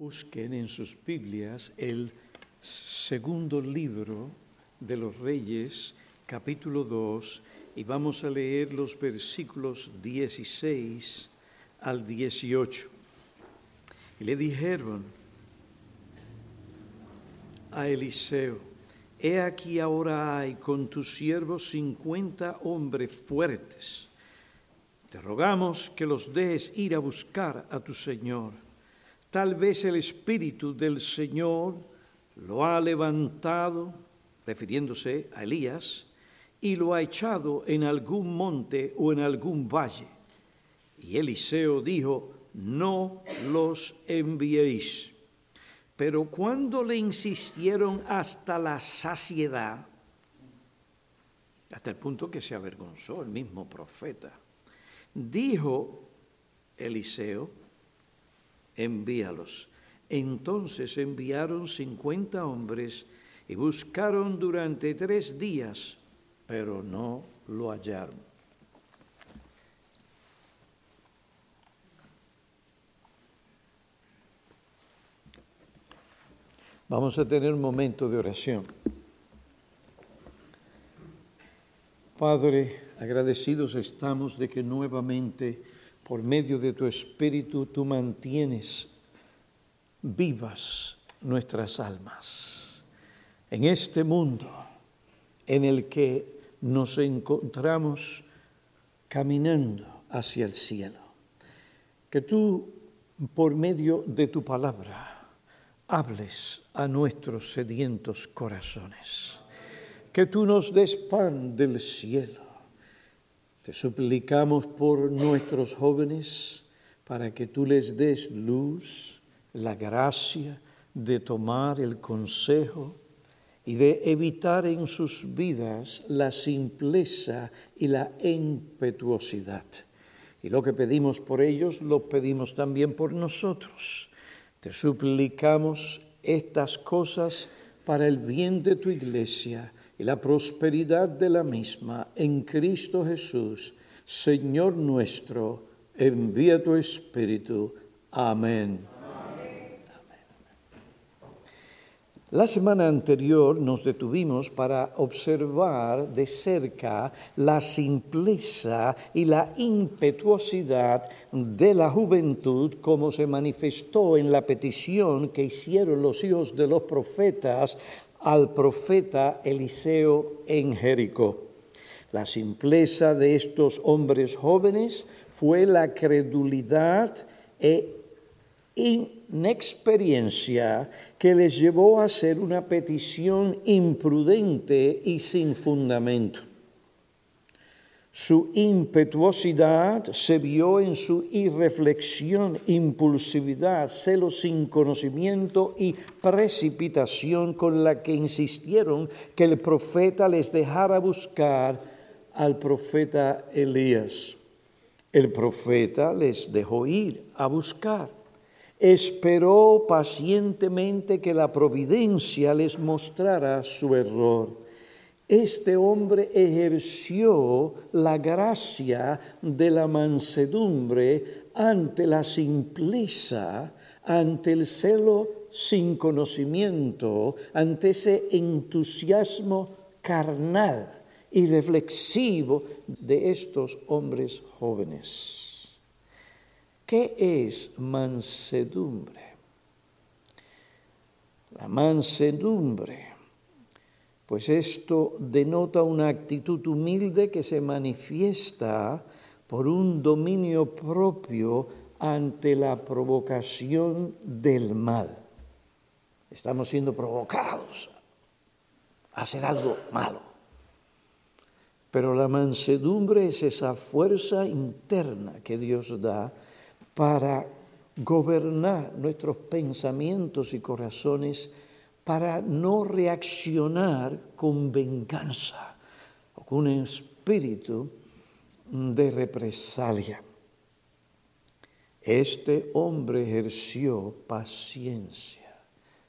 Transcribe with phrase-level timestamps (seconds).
[0.00, 2.10] Busquen en sus Biblias el
[2.62, 4.30] segundo libro
[4.80, 5.92] de los Reyes,
[6.24, 7.42] capítulo 2,
[7.76, 11.28] y vamos a leer los versículos 16
[11.82, 12.88] al 18.
[14.20, 15.04] Y le dijeron
[17.70, 18.58] a Eliseo,
[19.18, 24.08] he aquí ahora hay con tus siervos cincuenta hombres fuertes.
[25.10, 28.69] Te rogamos que los dejes ir a buscar a tu Señor
[29.30, 31.76] Tal vez el Espíritu del Señor
[32.34, 33.94] lo ha levantado,
[34.44, 36.06] refiriéndose a Elías,
[36.60, 40.08] y lo ha echado en algún monte o en algún valle.
[40.98, 45.12] Y Eliseo dijo, no los enviéis.
[45.96, 49.86] Pero cuando le insistieron hasta la saciedad,
[51.70, 54.32] hasta el punto que se avergonzó el mismo profeta,
[55.14, 56.08] dijo
[56.76, 57.59] Eliseo,
[58.82, 59.68] envíalos.
[60.08, 63.06] Entonces enviaron cincuenta hombres
[63.46, 65.96] y buscaron durante tres días,
[66.46, 68.30] pero no lo hallaron.
[76.88, 78.64] Vamos a tener un momento de oración.
[82.18, 85.62] Padre, agradecidos estamos de que nuevamente
[86.10, 88.88] por medio de tu Espíritu tú mantienes
[90.02, 92.82] vivas nuestras almas.
[93.48, 94.50] En este mundo
[95.46, 96.26] en el que
[96.62, 98.24] nos encontramos
[99.06, 100.98] caminando hacia el cielo.
[102.10, 102.68] Que tú,
[103.32, 105.30] por medio de tu palabra,
[105.86, 109.38] hables a nuestros sedientos corazones.
[110.12, 112.49] Que tú nos des pan del cielo
[113.62, 116.62] te suplicamos por nuestros jóvenes
[117.04, 119.20] para que tú les des luz,
[119.52, 120.60] la gracia
[120.94, 122.96] de tomar el consejo
[123.64, 129.64] y de evitar en sus vidas la simpleza y la impetuosidad.
[130.42, 134.10] Y lo que pedimos por ellos, lo pedimos también por nosotros.
[134.60, 137.48] Te suplicamos estas cosas
[137.84, 143.74] para el bien de tu iglesia y la prosperidad de la misma en Cristo Jesús,
[144.06, 147.74] Señor nuestro, envía tu Espíritu.
[148.10, 148.80] Amén.
[152.30, 161.74] La semana anterior nos detuvimos para observar de cerca la simpleza y la impetuosidad de
[161.74, 167.76] la juventud como se manifestó en la petición que hicieron los hijos de los profetas
[168.20, 171.48] al profeta Eliseo en Jericó.
[172.12, 177.26] La simpleza de estos hombres jóvenes fue la credulidad
[177.58, 177.96] e
[178.74, 186.49] inexperiencia que les llevó a hacer una petición imprudente y sin fundamento.
[188.12, 198.02] Su impetuosidad se vio en su irreflexión, impulsividad, celo sin conocimiento y precipitación con la
[198.02, 201.80] que insistieron que el profeta les dejara buscar
[202.34, 204.36] al profeta Elías.
[205.12, 208.10] El profeta les dejó ir a buscar.
[208.80, 214.69] Esperó pacientemente que la providencia les mostrara su error
[215.30, 225.96] este hombre ejerció la gracia de la mansedumbre ante la simpleza, ante el celo sin
[225.96, 229.68] conocimiento, ante ese entusiasmo
[230.02, 235.68] carnal y reflexivo de estos hombres jóvenes.
[236.84, 237.14] ¿Qué
[237.46, 239.20] es mansedumbre?
[241.56, 243.09] La mansedumbre
[244.30, 249.02] pues esto denota una actitud humilde que se manifiesta
[249.48, 251.66] por un dominio propio
[251.98, 255.18] ante la provocación del mal.
[256.30, 257.90] Estamos siendo provocados
[259.14, 260.20] a hacer algo malo.
[261.90, 266.32] Pero la mansedumbre es esa fuerza interna que Dios da
[266.94, 267.48] para
[267.96, 271.50] gobernar nuestros pensamientos y corazones
[272.04, 275.76] para no reaccionar con venganza
[276.34, 277.90] o con un espíritu
[278.70, 280.22] de represalia.
[282.00, 285.40] Este hombre ejerció paciencia.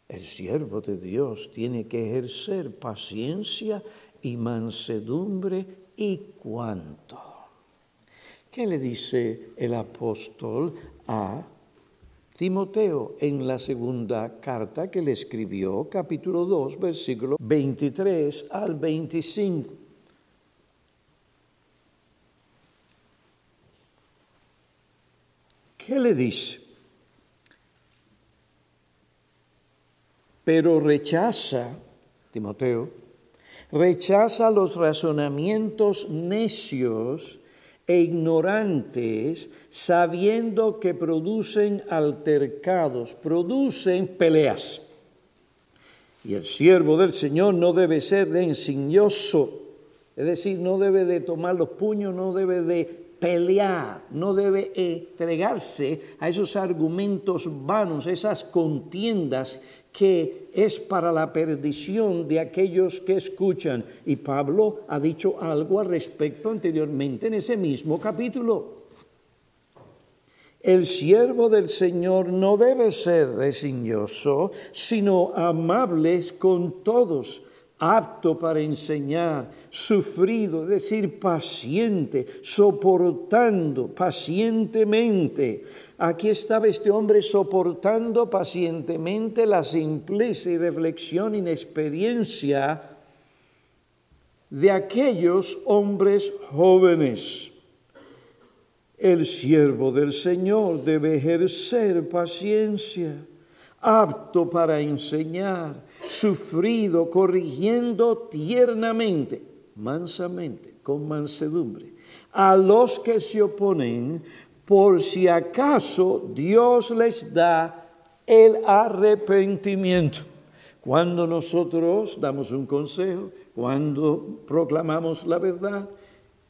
[0.08, 3.84] El siervo de Dios tiene que ejercer paciencia
[4.22, 5.66] y mansedumbre
[5.96, 7.20] y cuánto.
[8.50, 10.76] ¿Qué le dice el apóstol
[11.08, 11.42] a
[12.42, 19.70] Timoteo en la segunda carta que le escribió, capítulo 2, versículo 23 al 25.
[25.78, 26.62] ¿Qué le dice?
[30.44, 31.78] Pero rechaza,
[32.32, 32.90] Timoteo,
[33.72, 37.38] rechaza los razonamientos necios
[37.88, 44.82] e ignorantes, sabiendo que producen altercados, producen peleas.
[46.24, 49.60] Y el siervo del Señor no debe ser de ensiñoso,
[50.16, 52.86] es decir, no debe de tomar los puños, no debe de
[53.20, 59.62] pelear, no debe entregarse a esos argumentos vanos, esas contiendas
[59.92, 63.84] que es para la perdición de aquellos que escuchan.
[64.06, 68.82] Y Pablo ha dicho algo al respecto anteriormente en ese mismo capítulo.
[70.62, 77.42] El siervo del Señor no debe ser resignoso, sino amable con todos,
[77.82, 85.66] apto para enseñar, sufrido, es decir, paciente, soportando pacientemente
[86.04, 92.82] Aquí estaba este hombre soportando pacientemente la simpleza y reflexión y experiencia
[94.50, 97.52] de aquellos hombres jóvenes.
[98.98, 103.24] El siervo del Señor debe ejercer paciencia,
[103.82, 109.42] apto para enseñar, sufrido, corrigiendo tiernamente,
[109.76, 111.94] mansamente, con mansedumbre,
[112.32, 114.24] a los que se oponen
[114.66, 117.90] por si acaso Dios les da
[118.26, 120.20] el arrepentimiento.
[120.80, 125.90] Cuando nosotros damos un consejo, cuando proclamamos la verdad,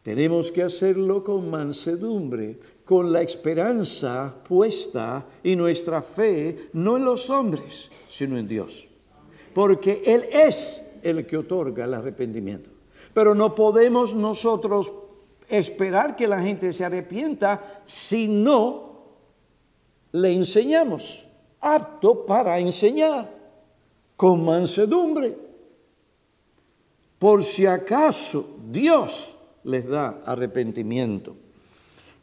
[0.03, 2.59] tenemos que hacerlo con mansedumbre,
[2.91, 8.85] con la esperanza puesta y nuestra fe no en los hombres, sino en Dios.
[9.53, 12.69] Porque Él es el que otorga el arrepentimiento.
[13.13, 14.91] Pero no podemos nosotros
[15.47, 19.05] esperar que la gente se arrepienta si no
[20.11, 21.25] le enseñamos,
[21.61, 23.33] apto para enseñar,
[24.17, 25.37] con mansedumbre.
[27.17, 29.33] Por si acaso Dios
[29.63, 31.37] les da arrepentimiento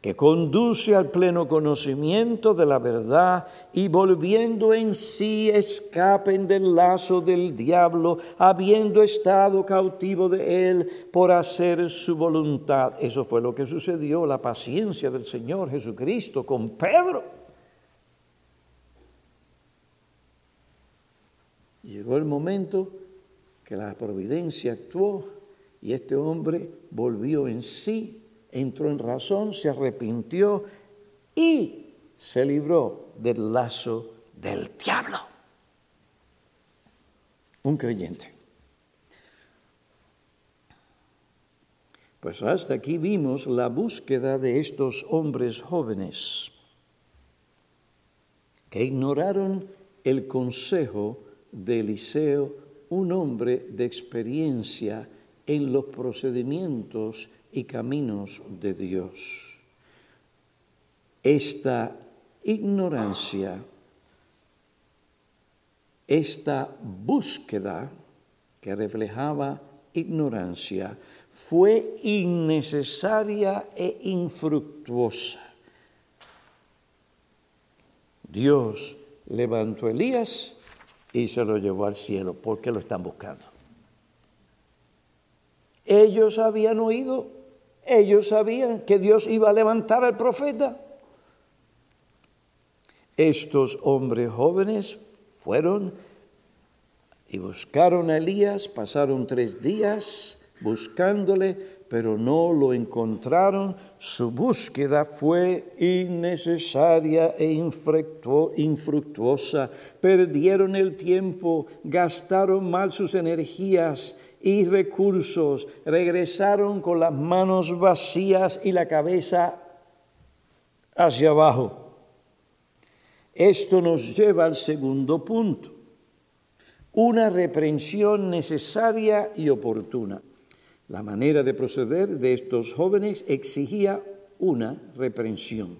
[0.01, 7.19] que conduce al pleno conocimiento de la verdad y volviendo en sí escapen del lazo
[7.19, 12.93] del diablo, habiendo estado cautivo de él por hacer su voluntad.
[13.01, 17.23] Eso fue lo que sucedió, la paciencia del Señor Jesucristo con Pedro.
[21.83, 22.89] Llegó el momento
[23.65, 25.25] que la providencia actuó
[25.81, 28.18] y este hombre volvió en sí
[28.51, 30.63] entró en razón, se arrepintió
[31.35, 35.17] y se libró del lazo del diablo.
[37.63, 38.33] Un creyente.
[42.19, 46.51] Pues hasta aquí vimos la búsqueda de estos hombres jóvenes
[48.69, 49.67] que ignoraron
[50.03, 51.19] el consejo
[51.51, 52.53] de Eliseo,
[52.89, 55.07] un hombre de experiencia
[55.47, 59.57] en los procedimientos y caminos de Dios.
[61.23, 61.95] Esta
[62.43, 63.61] ignorancia,
[66.07, 67.91] esta búsqueda
[68.61, 69.61] que reflejaba
[69.93, 70.97] ignorancia,
[71.31, 75.39] fue innecesaria e infructuosa.
[78.27, 80.53] Dios levantó a Elías
[81.13, 83.45] y se lo llevó al cielo porque lo están buscando.
[85.85, 87.38] Ellos habían oído
[87.89, 90.79] ellos sabían que Dios iba a levantar al profeta.
[93.17, 94.99] Estos hombres jóvenes
[95.43, 95.93] fueron
[97.27, 101.55] y buscaron a Elías, pasaron tres días buscándole,
[101.89, 103.75] pero no lo encontraron.
[103.97, 107.51] Su búsqueda fue innecesaria e
[108.57, 109.69] infructuosa.
[109.99, 118.71] Perdieron el tiempo, gastaron mal sus energías y recursos, regresaron con las manos vacías y
[118.71, 119.61] la cabeza
[120.95, 121.97] hacia abajo.
[123.33, 125.73] Esto nos lleva al segundo punto,
[126.93, 130.21] una reprensión necesaria y oportuna.
[130.87, 134.01] La manera de proceder de estos jóvenes exigía
[134.39, 135.77] una reprensión.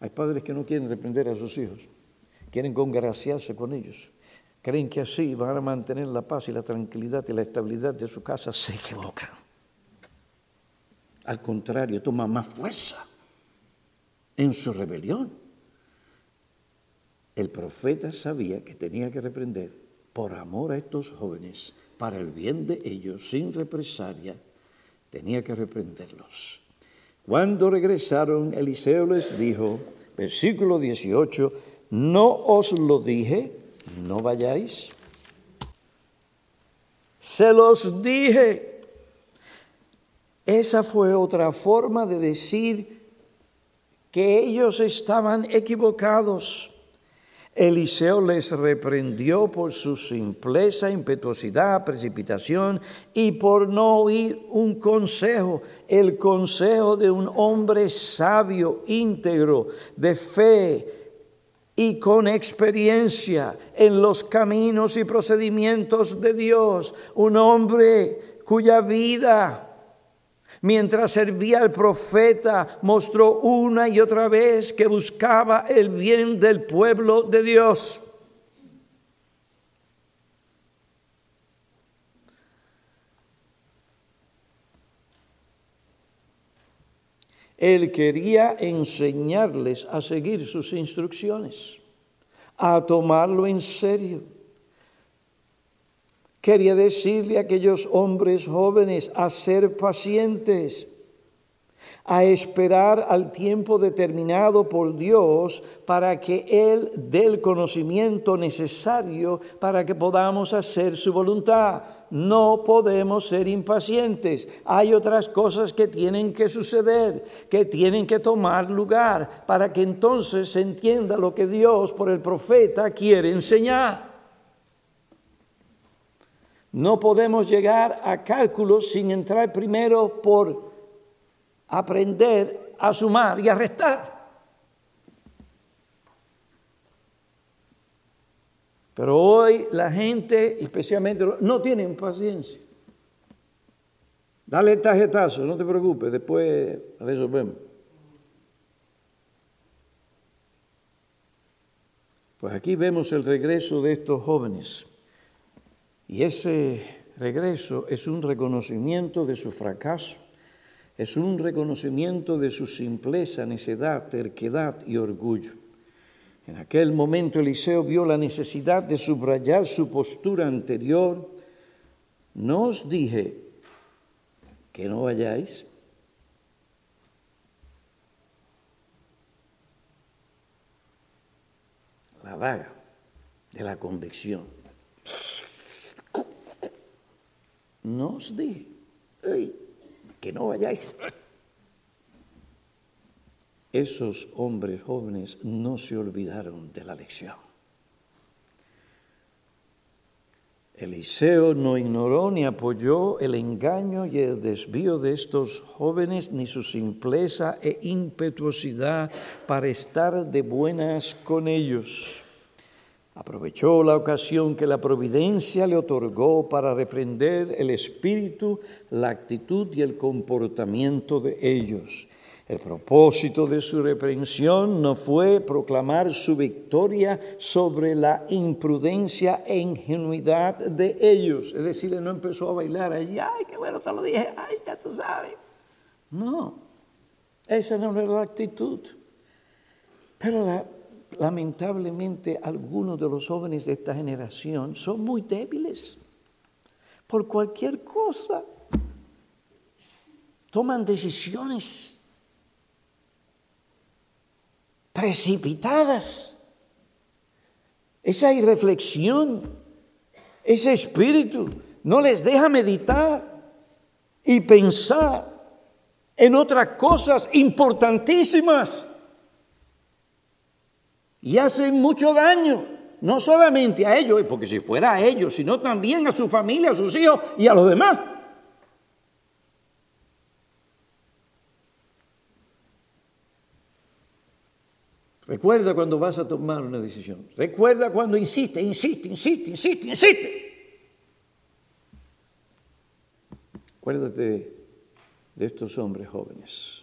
[0.00, 1.80] Hay padres que no quieren reprender a sus hijos,
[2.50, 4.10] quieren congraciarse con ellos
[4.62, 8.06] creen que así van a mantener la paz y la tranquilidad y la estabilidad de
[8.06, 9.30] su casa, se equivocan.
[11.24, 13.04] Al contrario, toma más fuerza
[14.36, 15.30] en su rebelión.
[17.34, 19.74] El profeta sabía que tenía que reprender
[20.12, 24.36] por amor a estos jóvenes, para el bien de ellos, sin represalia,
[25.10, 26.60] tenía que reprenderlos.
[27.24, 29.78] Cuando regresaron, Eliseo les dijo,
[30.16, 31.52] versículo 18,
[31.90, 33.61] no os lo dije,
[33.96, 34.90] no vayáis.
[37.20, 38.68] Se los dije.
[40.44, 43.00] Esa fue otra forma de decir
[44.10, 46.72] que ellos estaban equivocados.
[47.54, 52.80] Eliseo les reprendió por su simpleza, impetuosidad, precipitación
[53.14, 61.01] y por no oír un consejo, el consejo de un hombre sabio, íntegro, de fe
[61.74, 69.68] y con experiencia en los caminos y procedimientos de Dios, un hombre cuya vida
[70.62, 77.22] Mientras servía al profeta, mostró una y otra vez que buscaba el bien del pueblo
[77.24, 78.00] de Dios.
[87.62, 91.78] Él quería enseñarles a seguir sus instrucciones,
[92.58, 94.22] a tomarlo en serio
[96.42, 100.88] Quería decirle a aquellos hombres jóvenes a ser pacientes,
[102.04, 109.86] a esperar al tiempo determinado por Dios para que Él dé el conocimiento necesario para
[109.86, 111.84] que podamos hacer su voluntad.
[112.12, 114.46] No podemos ser impacientes.
[114.66, 120.50] Hay otras cosas que tienen que suceder, que tienen que tomar lugar para que entonces
[120.50, 124.12] se entienda lo que Dios por el profeta quiere enseñar.
[126.72, 130.70] No podemos llegar a cálculos sin entrar primero por
[131.68, 134.21] aprender a sumar y a restar.
[138.94, 142.60] Pero hoy la gente, especialmente, no tienen paciencia.
[144.46, 147.54] Dale tarjetazo, no te preocupes, después resolvemos.
[152.38, 154.86] Pues aquí vemos el regreso de estos jóvenes.
[156.08, 156.82] Y ese
[157.16, 160.20] regreso es un reconocimiento de su fracaso,
[160.98, 165.61] es un reconocimiento de su simpleza, necedad, terquedad y orgullo.
[166.46, 171.30] En aquel momento Eliseo vio la necesidad de subrayar su postura anterior.
[172.34, 173.36] No os dije
[174.72, 175.64] que no vayáis.
[182.24, 182.72] La vaga
[183.52, 184.62] de la convicción.
[187.82, 188.66] no os dije
[190.20, 190.94] que no vayáis.
[193.72, 197.36] Esos hombres jóvenes no se olvidaron de la lección.
[200.74, 206.62] Eliseo no ignoró ni apoyó el engaño y el desvío de estos jóvenes, ni su
[206.62, 209.10] simpleza e impetuosidad
[209.46, 212.24] para estar de buenas con ellos.
[213.14, 218.58] Aprovechó la ocasión que la providencia le otorgó para reprender el espíritu,
[218.90, 222.08] la actitud y el comportamiento de ellos.
[222.52, 230.58] El propósito de su reprensión no fue proclamar su victoria sobre la imprudencia e ingenuidad
[230.58, 231.54] de ellos.
[231.56, 234.78] Es decir, no empezó a bailar allí, ay, qué bueno te lo dije, ay, ya
[234.78, 235.32] tú sabes.
[236.10, 236.58] No,
[237.46, 238.80] esa no era la actitud.
[240.18, 240.66] Pero la
[241.18, 245.96] lamentablemente algunos de los jóvenes de esta generación son muy débiles.
[247.06, 248.44] Por cualquier cosa
[250.50, 252.01] toman decisiones
[254.92, 256.36] precipitadas.
[258.02, 259.58] Esa irreflexión,
[260.44, 261.46] ese espíritu
[261.84, 263.42] no les deja meditar
[264.24, 265.32] y pensar
[266.16, 268.86] en otras cosas importantísimas
[271.20, 272.66] y hacen mucho daño,
[273.00, 276.74] no solamente a ellos, porque si fuera a ellos, sino también a su familia, a
[276.74, 277.98] sus hijos y a los demás.
[285.32, 287.26] Recuerda cuando vas a tomar una decisión.
[287.38, 290.88] Recuerda cuando insiste, insiste, insiste, insiste, insiste.
[293.80, 294.54] Acuérdate
[295.34, 296.82] de estos hombres jóvenes.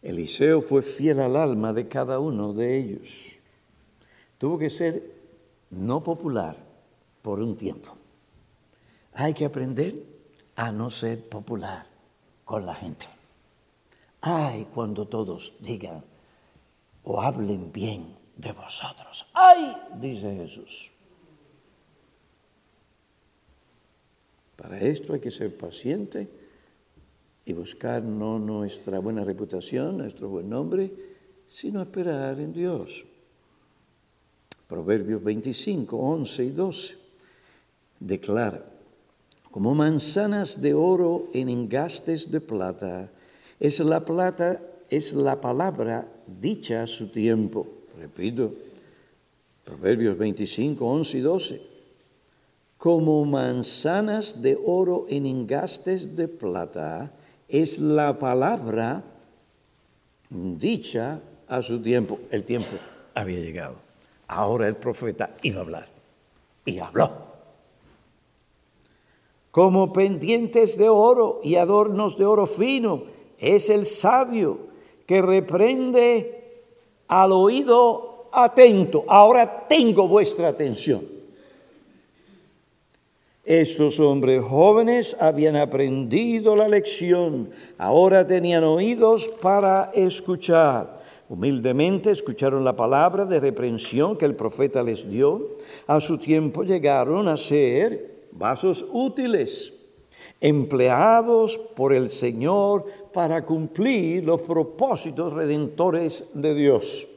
[0.00, 3.32] Eliseo fue fiel al alma de cada uno de ellos.
[4.38, 5.02] Tuvo que ser
[5.70, 6.56] no popular
[7.20, 7.96] por un tiempo.
[9.14, 9.96] Hay que aprender
[10.54, 11.84] a no ser popular
[12.44, 13.06] con la gente.
[14.20, 16.11] Ay, cuando todos digan,
[17.04, 19.26] o hablen bien de vosotros.
[19.34, 19.76] ¡Ay!
[20.00, 20.90] dice Jesús.
[24.56, 26.28] Para esto hay que ser paciente
[27.44, 30.92] y buscar no nuestra buena reputación, nuestro buen nombre,
[31.48, 33.04] sino esperar en Dios.
[34.68, 36.96] Proverbios 25, 11 y 12
[38.00, 38.64] declara,
[39.50, 43.10] como manzanas de oro en engastes de plata,
[43.60, 47.66] es la plata, es la palabra dicha a su tiempo.
[47.98, 48.52] Repito,
[49.64, 51.62] Proverbios 25, 11 y 12.
[52.76, 57.10] Como manzanas de oro en engastes de plata,
[57.48, 59.02] es la palabra
[60.28, 62.20] dicha a su tiempo.
[62.30, 62.76] El tiempo
[63.14, 63.76] había llegado.
[64.28, 65.88] Ahora el profeta iba a hablar.
[66.66, 67.32] Y habló
[69.50, 73.04] como pendientes de oro y adornos de oro fino.
[73.38, 74.71] Es el sabio
[75.06, 76.62] que reprende
[77.08, 79.04] al oído atento.
[79.06, 81.12] Ahora tengo vuestra atención.
[83.44, 91.02] Estos hombres jóvenes habían aprendido la lección, ahora tenían oídos para escuchar.
[91.28, 95.56] Humildemente escucharon la palabra de reprensión que el profeta les dio.
[95.88, 99.72] A su tiempo llegaron a ser vasos útiles,
[100.40, 107.08] empleados por el Señor para cumplir los propósitos redentores de Dios.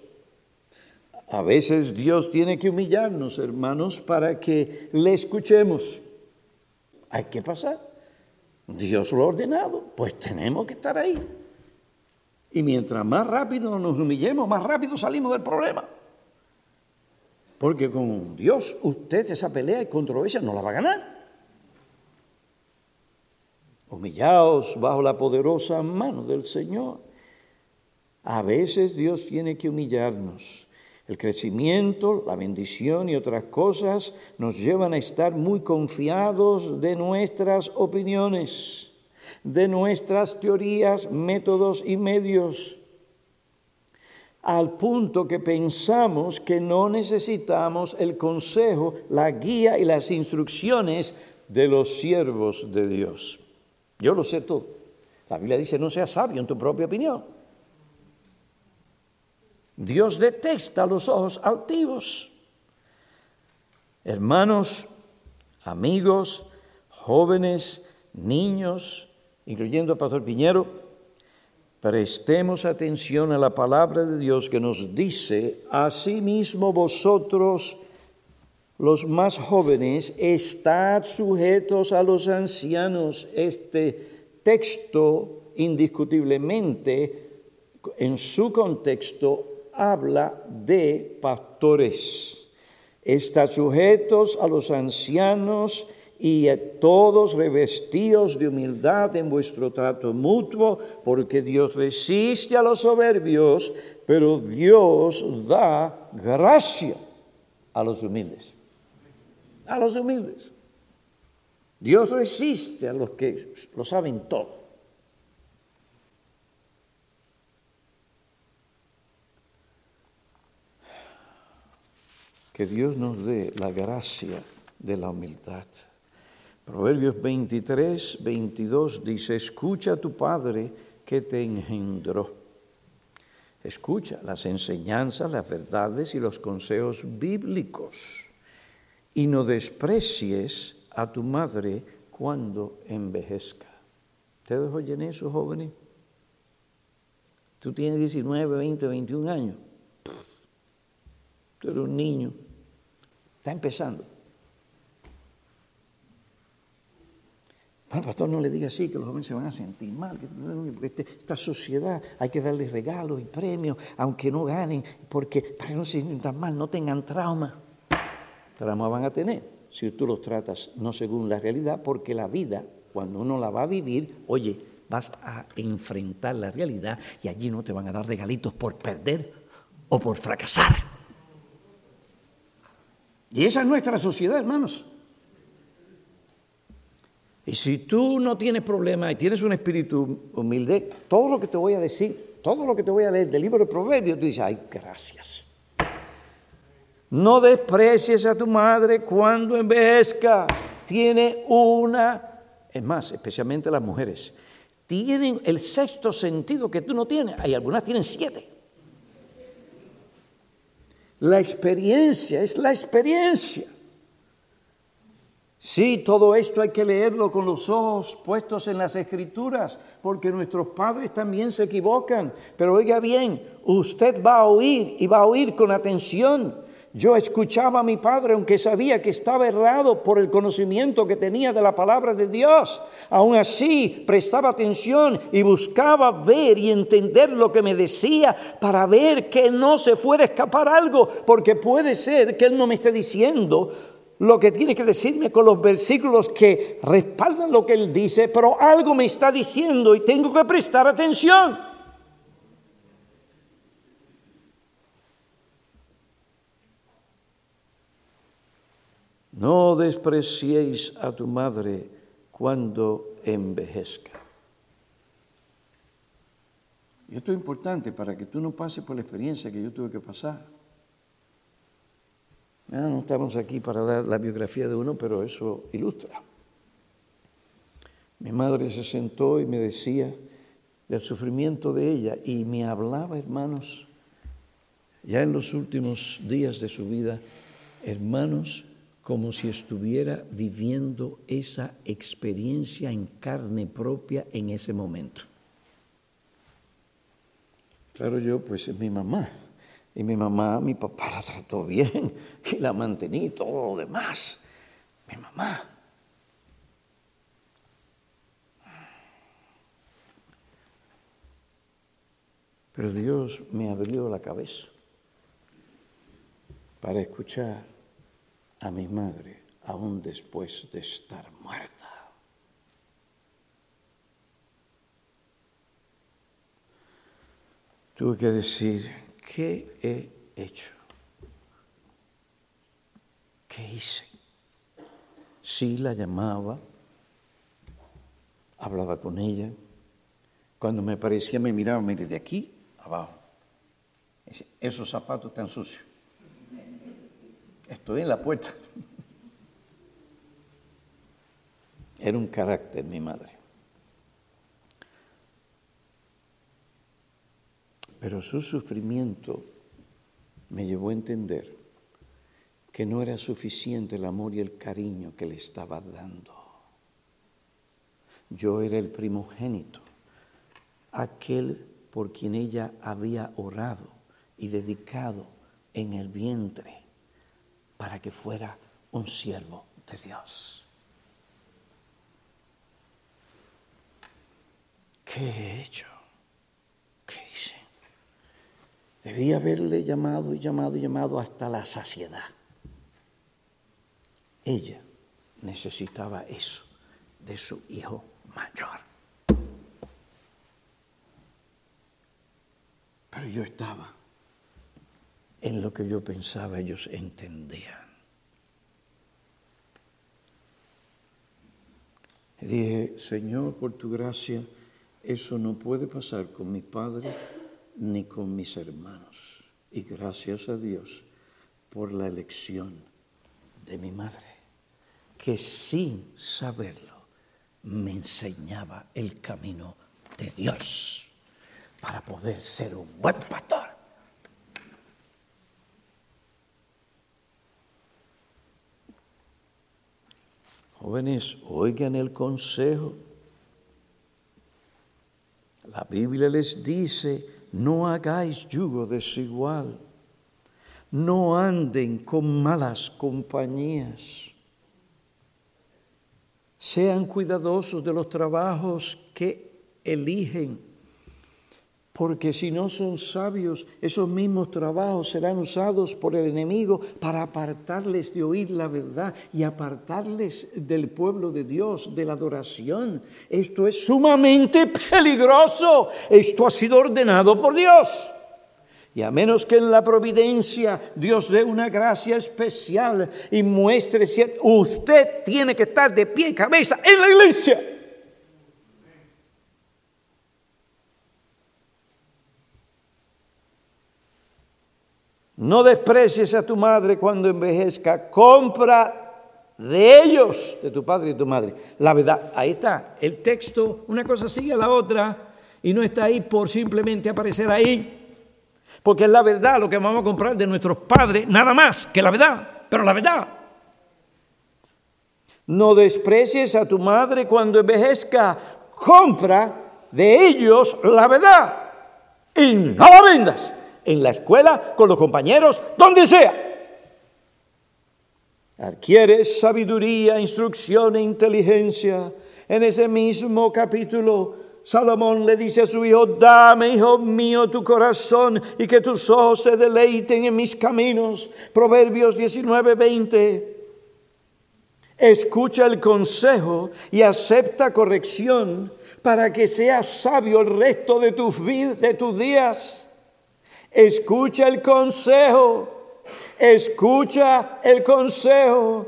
[1.29, 6.01] A veces Dios tiene que humillarnos, hermanos, para que le escuchemos.
[7.09, 7.79] Hay que pasar.
[8.67, 11.15] Dios lo ha ordenado, pues tenemos que estar ahí.
[12.51, 15.83] Y mientras más rápido nos humillemos, más rápido salimos del problema.
[17.57, 21.14] Porque con Dios usted esa pelea y controversia no la va a ganar.
[23.95, 26.99] Humillaos bajo la poderosa mano del Señor.
[28.23, 30.67] A veces Dios tiene que humillarnos.
[31.07, 37.71] El crecimiento, la bendición y otras cosas nos llevan a estar muy confiados de nuestras
[37.75, 38.91] opiniones,
[39.43, 42.79] de nuestras teorías, métodos y medios
[44.45, 51.15] al punto que pensamos que no necesitamos el consejo, la guía y las instrucciones
[51.47, 53.39] de los siervos de Dios.
[53.99, 54.67] Yo lo sé todo.
[55.29, 57.23] La Biblia dice, no seas sabio en tu propia opinión.
[59.75, 62.31] Dios detesta los ojos altivos.
[64.03, 64.87] Hermanos,
[65.63, 66.45] amigos,
[66.89, 69.09] jóvenes, niños,
[69.45, 70.85] incluyendo a Pastor Piñero,
[71.85, 77.77] Prestemos atención a la palabra de Dios que nos dice, asimismo vosotros,
[78.77, 83.27] los más jóvenes, estad sujetos a los ancianos.
[83.33, 84.07] Este
[84.43, 87.29] texto indiscutiblemente,
[87.97, 92.47] en su contexto, habla de pastores.
[93.01, 96.47] Estad sujetos a los ancianos y
[96.79, 103.71] todos revestidos de humildad en vuestro trato mutuo, porque Dios resiste a los soberbios,
[104.05, 106.95] pero Dios da gracia
[107.73, 108.54] a los humildes.
[109.65, 110.51] A los humildes.
[111.79, 114.65] Dios resiste a los que lo saben todo.
[122.53, 124.41] Que Dios nos dé la gracia
[124.79, 125.65] de la humildad.
[126.63, 130.71] Proverbios 23, 22 dice, escucha a tu Padre
[131.05, 132.33] que te engendró.
[133.63, 138.24] Escucha las enseñanzas, las verdades y los consejos bíblicos.
[139.15, 143.65] Y no desprecies a tu madre cuando envejezca.
[144.43, 145.71] ¿Ustedes oyen eso, jóvenes?
[147.59, 149.55] Tú tienes 19, 20, 21 años.
[151.57, 152.31] Tú eres un niño.
[153.37, 154.05] Está empezando.
[157.89, 160.27] Bueno, pastor, no le diga así, que los jóvenes se van a sentir mal, que
[160.85, 165.75] este, esta sociedad hay que darles regalos y premios, aunque no ganen, porque para que
[165.75, 167.64] no se sientan mal, no tengan trauma.
[168.55, 172.63] Trauma van a tener si tú los tratas no según la realidad, porque la vida,
[172.93, 174.57] cuando uno la va a vivir, oye,
[174.89, 179.33] vas a enfrentar la realidad y allí no te van a dar regalitos por perder
[179.89, 180.73] o por fracasar.
[183.31, 184.85] Y esa es nuestra sociedad, hermanos.
[187.45, 191.57] Y si tú no tienes problema y tienes un espíritu humilde, todo lo que te
[191.57, 194.25] voy a decir, todo lo que te voy a leer del libro de Proverbios, tú
[194.25, 195.44] dices, ay, gracias.
[197.09, 200.47] No desprecies a tu madre cuando envejezca.
[200.85, 202.41] Tiene una,
[202.71, 204.33] es más, especialmente las mujeres,
[204.87, 207.39] tienen el sexto sentido que tú no tienes.
[207.39, 208.47] Hay algunas tienen siete.
[211.19, 213.65] La experiencia es la experiencia.
[215.57, 220.67] Sí, todo esto hay que leerlo con los ojos puestos en las escrituras, porque nuestros
[220.67, 222.31] padres también se equivocan.
[222.55, 226.64] Pero oiga bien, usted va a oír y va a oír con atención.
[226.97, 231.51] Yo escuchaba a mi padre, aunque sabía que estaba errado por el conocimiento que tenía
[231.51, 232.81] de la palabra de Dios.
[233.09, 239.29] Aún así, prestaba atención y buscaba ver y entender lo que me decía para ver
[239.29, 242.93] que no se fuera a escapar algo, porque puede ser que él no me esté
[242.93, 243.73] diciendo
[244.19, 248.55] lo que tiene que decirme con los versículos que respaldan lo que él dice, pero
[248.57, 251.74] algo me está diciendo y tengo que prestar atención.
[259.35, 261.87] No despreciéis a tu madre
[262.31, 264.11] cuando envejezca.
[267.09, 269.91] Y esto es importante para que tú no pases por la experiencia que yo tuve
[269.91, 270.45] que pasar.
[272.71, 276.21] Ah, no estamos aquí para dar la biografía de uno, pero eso ilustra.
[278.19, 280.15] Mi madre se sentó y me decía
[280.87, 283.87] del sufrimiento de ella y me hablaba, hermanos,
[285.03, 287.19] ya en los últimos días de su vida,
[287.83, 288.65] hermanos,
[289.05, 295.21] como si estuviera viviendo esa experiencia en carne propia en ese momento.
[297.93, 299.29] Claro, yo pues es mi mamá.
[299.93, 302.15] Y mi mamá, mi papá la trató bien
[302.51, 304.39] y la mantení todo lo demás.
[305.07, 305.61] Mi mamá.
[312.73, 314.65] Pero Dios me abrió la cabeza
[316.81, 317.74] para escuchar
[318.65, 321.87] a mi madre aún después de estar muerta.
[327.93, 328.91] Tuve que decir,
[329.25, 330.73] ¿qué he hecho?
[333.47, 334.05] ¿Qué hice?
[335.41, 336.59] Sí la llamaba,
[338.57, 339.51] hablaba con ella.
[340.57, 343.19] Cuando me parecía me miraba, me de aquí abajo.
[344.59, 345.84] Esos zapatos están sucios.
[347.67, 348.53] Estoy en la puerta.
[351.99, 353.31] Era un carácter mi madre.
[357.99, 359.43] Pero su sufrimiento
[360.49, 361.55] me llevó a entender
[362.71, 366.33] que no era suficiente el amor y el cariño que le estaba dando.
[368.29, 369.79] Yo era el primogénito,
[370.91, 373.87] aquel por quien ella había orado
[374.37, 375.27] y dedicado
[375.73, 376.84] en el vientre
[377.85, 378.57] para que fuera
[378.93, 380.63] un siervo de Dios.
[385.03, 385.85] ¿Qué he hecho?
[387.05, 387.53] ¿Qué hice?
[389.03, 392.23] Debí haberle llamado y llamado y llamado hasta la saciedad.
[394.43, 394.81] Ella
[395.43, 396.63] necesitaba eso
[397.19, 398.79] de su hijo mayor.
[403.11, 403.93] Pero yo estaba
[405.45, 407.85] en lo que yo pensaba ellos entendían.
[412.41, 414.43] Y dije, Señor, por tu gracia,
[415.03, 417.13] eso no puede pasar con mi padre
[417.75, 419.43] ni con mis hermanos.
[419.69, 421.03] Y gracias a Dios
[421.69, 422.83] por la elección
[423.67, 424.25] de mi madre,
[425.15, 427.05] que sin saberlo
[427.61, 429.75] me enseñaba el camino
[430.17, 431.05] de Dios
[431.79, 433.74] para poder ser un buen pastor.
[440.85, 442.93] Jóvenes, oigan el consejo.
[445.71, 449.79] La Biblia les dice, no hagáis yugo desigual,
[450.91, 454.29] no anden con malas compañías,
[456.59, 460.59] sean cuidadosos de los trabajos que eligen
[461.95, 468.13] porque si no son sabios, esos mismos trabajos serán usados por el enemigo para apartarles
[468.13, 473.01] de oír la verdad y apartarles del pueblo de Dios, de la adoración.
[473.29, 475.87] Esto es sumamente peligroso.
[476.09, 478.11] Esto ha sido ordenado por Dios.
[478.93, 484.25] Y a menos que en la providencia Dios dé una gracia especial y muestre si
[484.41, 487.74] usted tiene que estar de pie y cabeza en la iglesia.
[495.45, 499.13] No desprecies a tu madre cuando envejezca, compra
[499.55, 501.53] de ellos, de tu padre y tu madre.
[501.77, 505.15] La verdad, ahí está, el texto, una cosa sigue a la otra
[505.61, 508.01] y no está ahí por simplemente aparecer ahí.
[508.81, 512.01] porque es la verdad lo que vamos a comprar de nuestros padres, nada más que
[512.01, 513.27] la verdad, pero la verdad.
[515.45, 518.35] No desprecies a tu madre cuando envejezca,
[518.75, 519.53] compra
[519.91, 521.55] de ellos la verdad
[522.35, 523.54] y no la vendas
[523.85, 526.45] en la escuela, con los compañeros, donde sea.
[528.57, 532.11] Adquieres sabiduría, instrucción e inteligencia.
[532.47, 538.41] En ese mismo capítulo, Salomón le dice a su hijo, dame, hijo mío, tu corazón
[538.57, 541.29] y que tus ojos se deleiten en mis caminos.
[541.53, 543.55] Proverbios 19, 20.
[544.97, 548.71] Escucha el consejo y acepta corrección
[549.01, 552.84] para que seas sabio el resto de tus, de tus días.
[553.75, 555.67] Escucha el consejo,
[556.39, 558.85] escucha el consejo,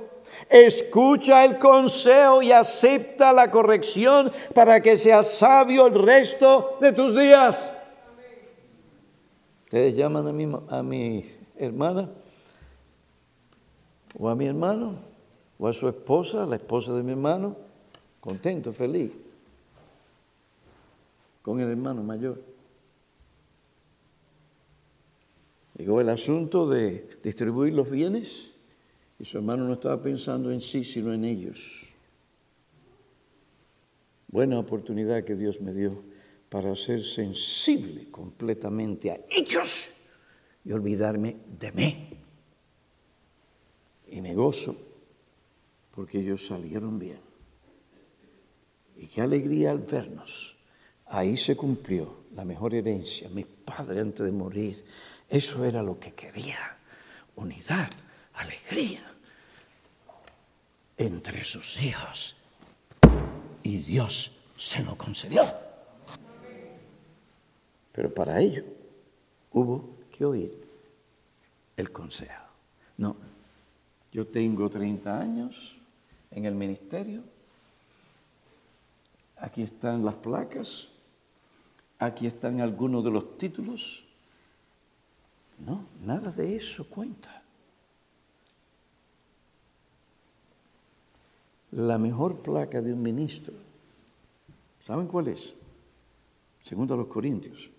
[0.50, 7.13] escucha el consejo y acepta la corrección para que seas sabio el resto de tus
[7.13, 7.73] días.
[9.65, 12.10] Ustedes llaman a mi, a mi hermana
[14.17, 14.93] o a mi hermano
[15.60, 17.58] o a su esposa, la esposa de mi hermano,
[18.21, 19.12] contento, feliz,
[21.41, 22.46] con el hermano mayor.
[25.77, 28.51] Llegó el asunto de distribuir los bienes
[29.19, 31.87] y su hermano no estaba pensando en sí, sino en ellos.
[34.27, 36.03] Buena oportunidad que Dios me dio
[36.49, 39.91] para ser sensible completamente a ellos
[40.65, 42.09] y olvidarme de mí.
[44.07, 44.75] Y me gozo
[45.93, 47.19] porque ellos salieron bien.
[48.95, 50.57] Y qué alegría al vernos.
[51.05, 53.29] Ahí se cumplió la mejor herencia.
[53.29, 54.83] Mi padre antes de morir
[55.29, 56.77] eso era lo que quería,
[57.35, 57.89] unidad,
[58.33, 59.03] alegría
[60.97, 62.35] entre sus hijos.
[63.63, 65.43] Y Dios se lo concedió.
[67.91, 68.63] Pero para ello
[69.51, 70.67] hubo que oír
[71.75, 72.43] el consejo.
[72.97, 73.15] No,
[74.11, 75.75] yo tengo 30 años
[76.31, 77.23] en el ministerio.
[79.37, 80.89] Aquí están las placas.
[81.99, 84.06] Aquí están algunos de los títulos.
[85.65, 87.43] No, nada de eso cuenta.
[91.71, 93.53] La mejor placa de un ministro,
[94.81, 95.53] ¿saben cuál es?
[96.61, 97.69] Segundo a los Corintios,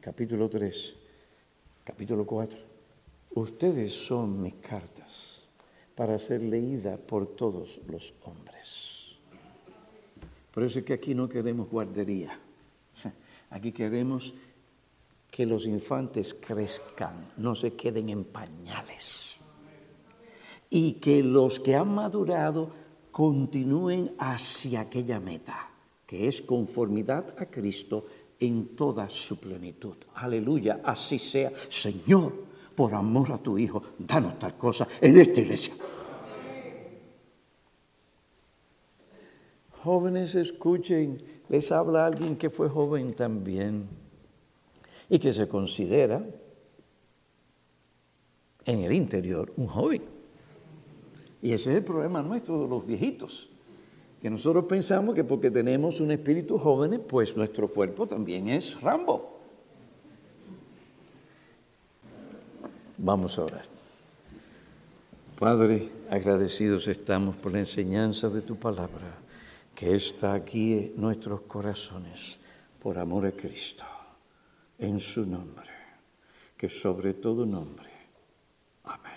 [0.00, 0.96] capítulo 3,
[1.84, 2.58] capítulo 4.
[3.34, 5.42] Ustedes son mis cartas
[5.94, 9.16] para ser leída por todos los hombres.
[10.52, 12.38] Por eso es que aquí no queremos guardería.
[13.50, 14.34] Aquí queremos
[15.36, 19.36] que los infantes crezcan, no se queden en pañales.
[20.70, 22.70] Y que los que han madurado
[23.12, 25.68] continúen hacia aquella meta,
[26.06, 28.06] que es conformidad a Cristo
[28.40, 29.98] en toda su plenitud.
[30.14, 31.52] Aleluya, así sea.
[31.68, 32.32] Señor,
[32.74, 35.74] por amor a tu Hijo, danos tal cosa en esta iglesia.
[39.84, 44.05] Jóvenes, escuchen, les habla alguien que fue joven también
[45.08, 46.24] y que se considera
[48.64, 50.02] en el interior un joven.
[51.42, 53.48] Y ese es el problema nuestro de los viejitos,
[54.20, 59.38] que nosotros pensamos que porque tenemos un espíritu joven, pues nuestro cuerpo también es Rambo.
[62.98, 63.64] Vamos a orar.
[65.38, 69.18] Padre, agradecidos estamos por la enseñanza de tu palabra,
[69.74, 72.38] que está aquí en nuestros corazones,
[72.80, 73.84] por amor a Cristo
[74.78, 75.70] en su nombre,
[76.56, 77.90] que sobre todo nombre.
[78.84, 79.15] Amén.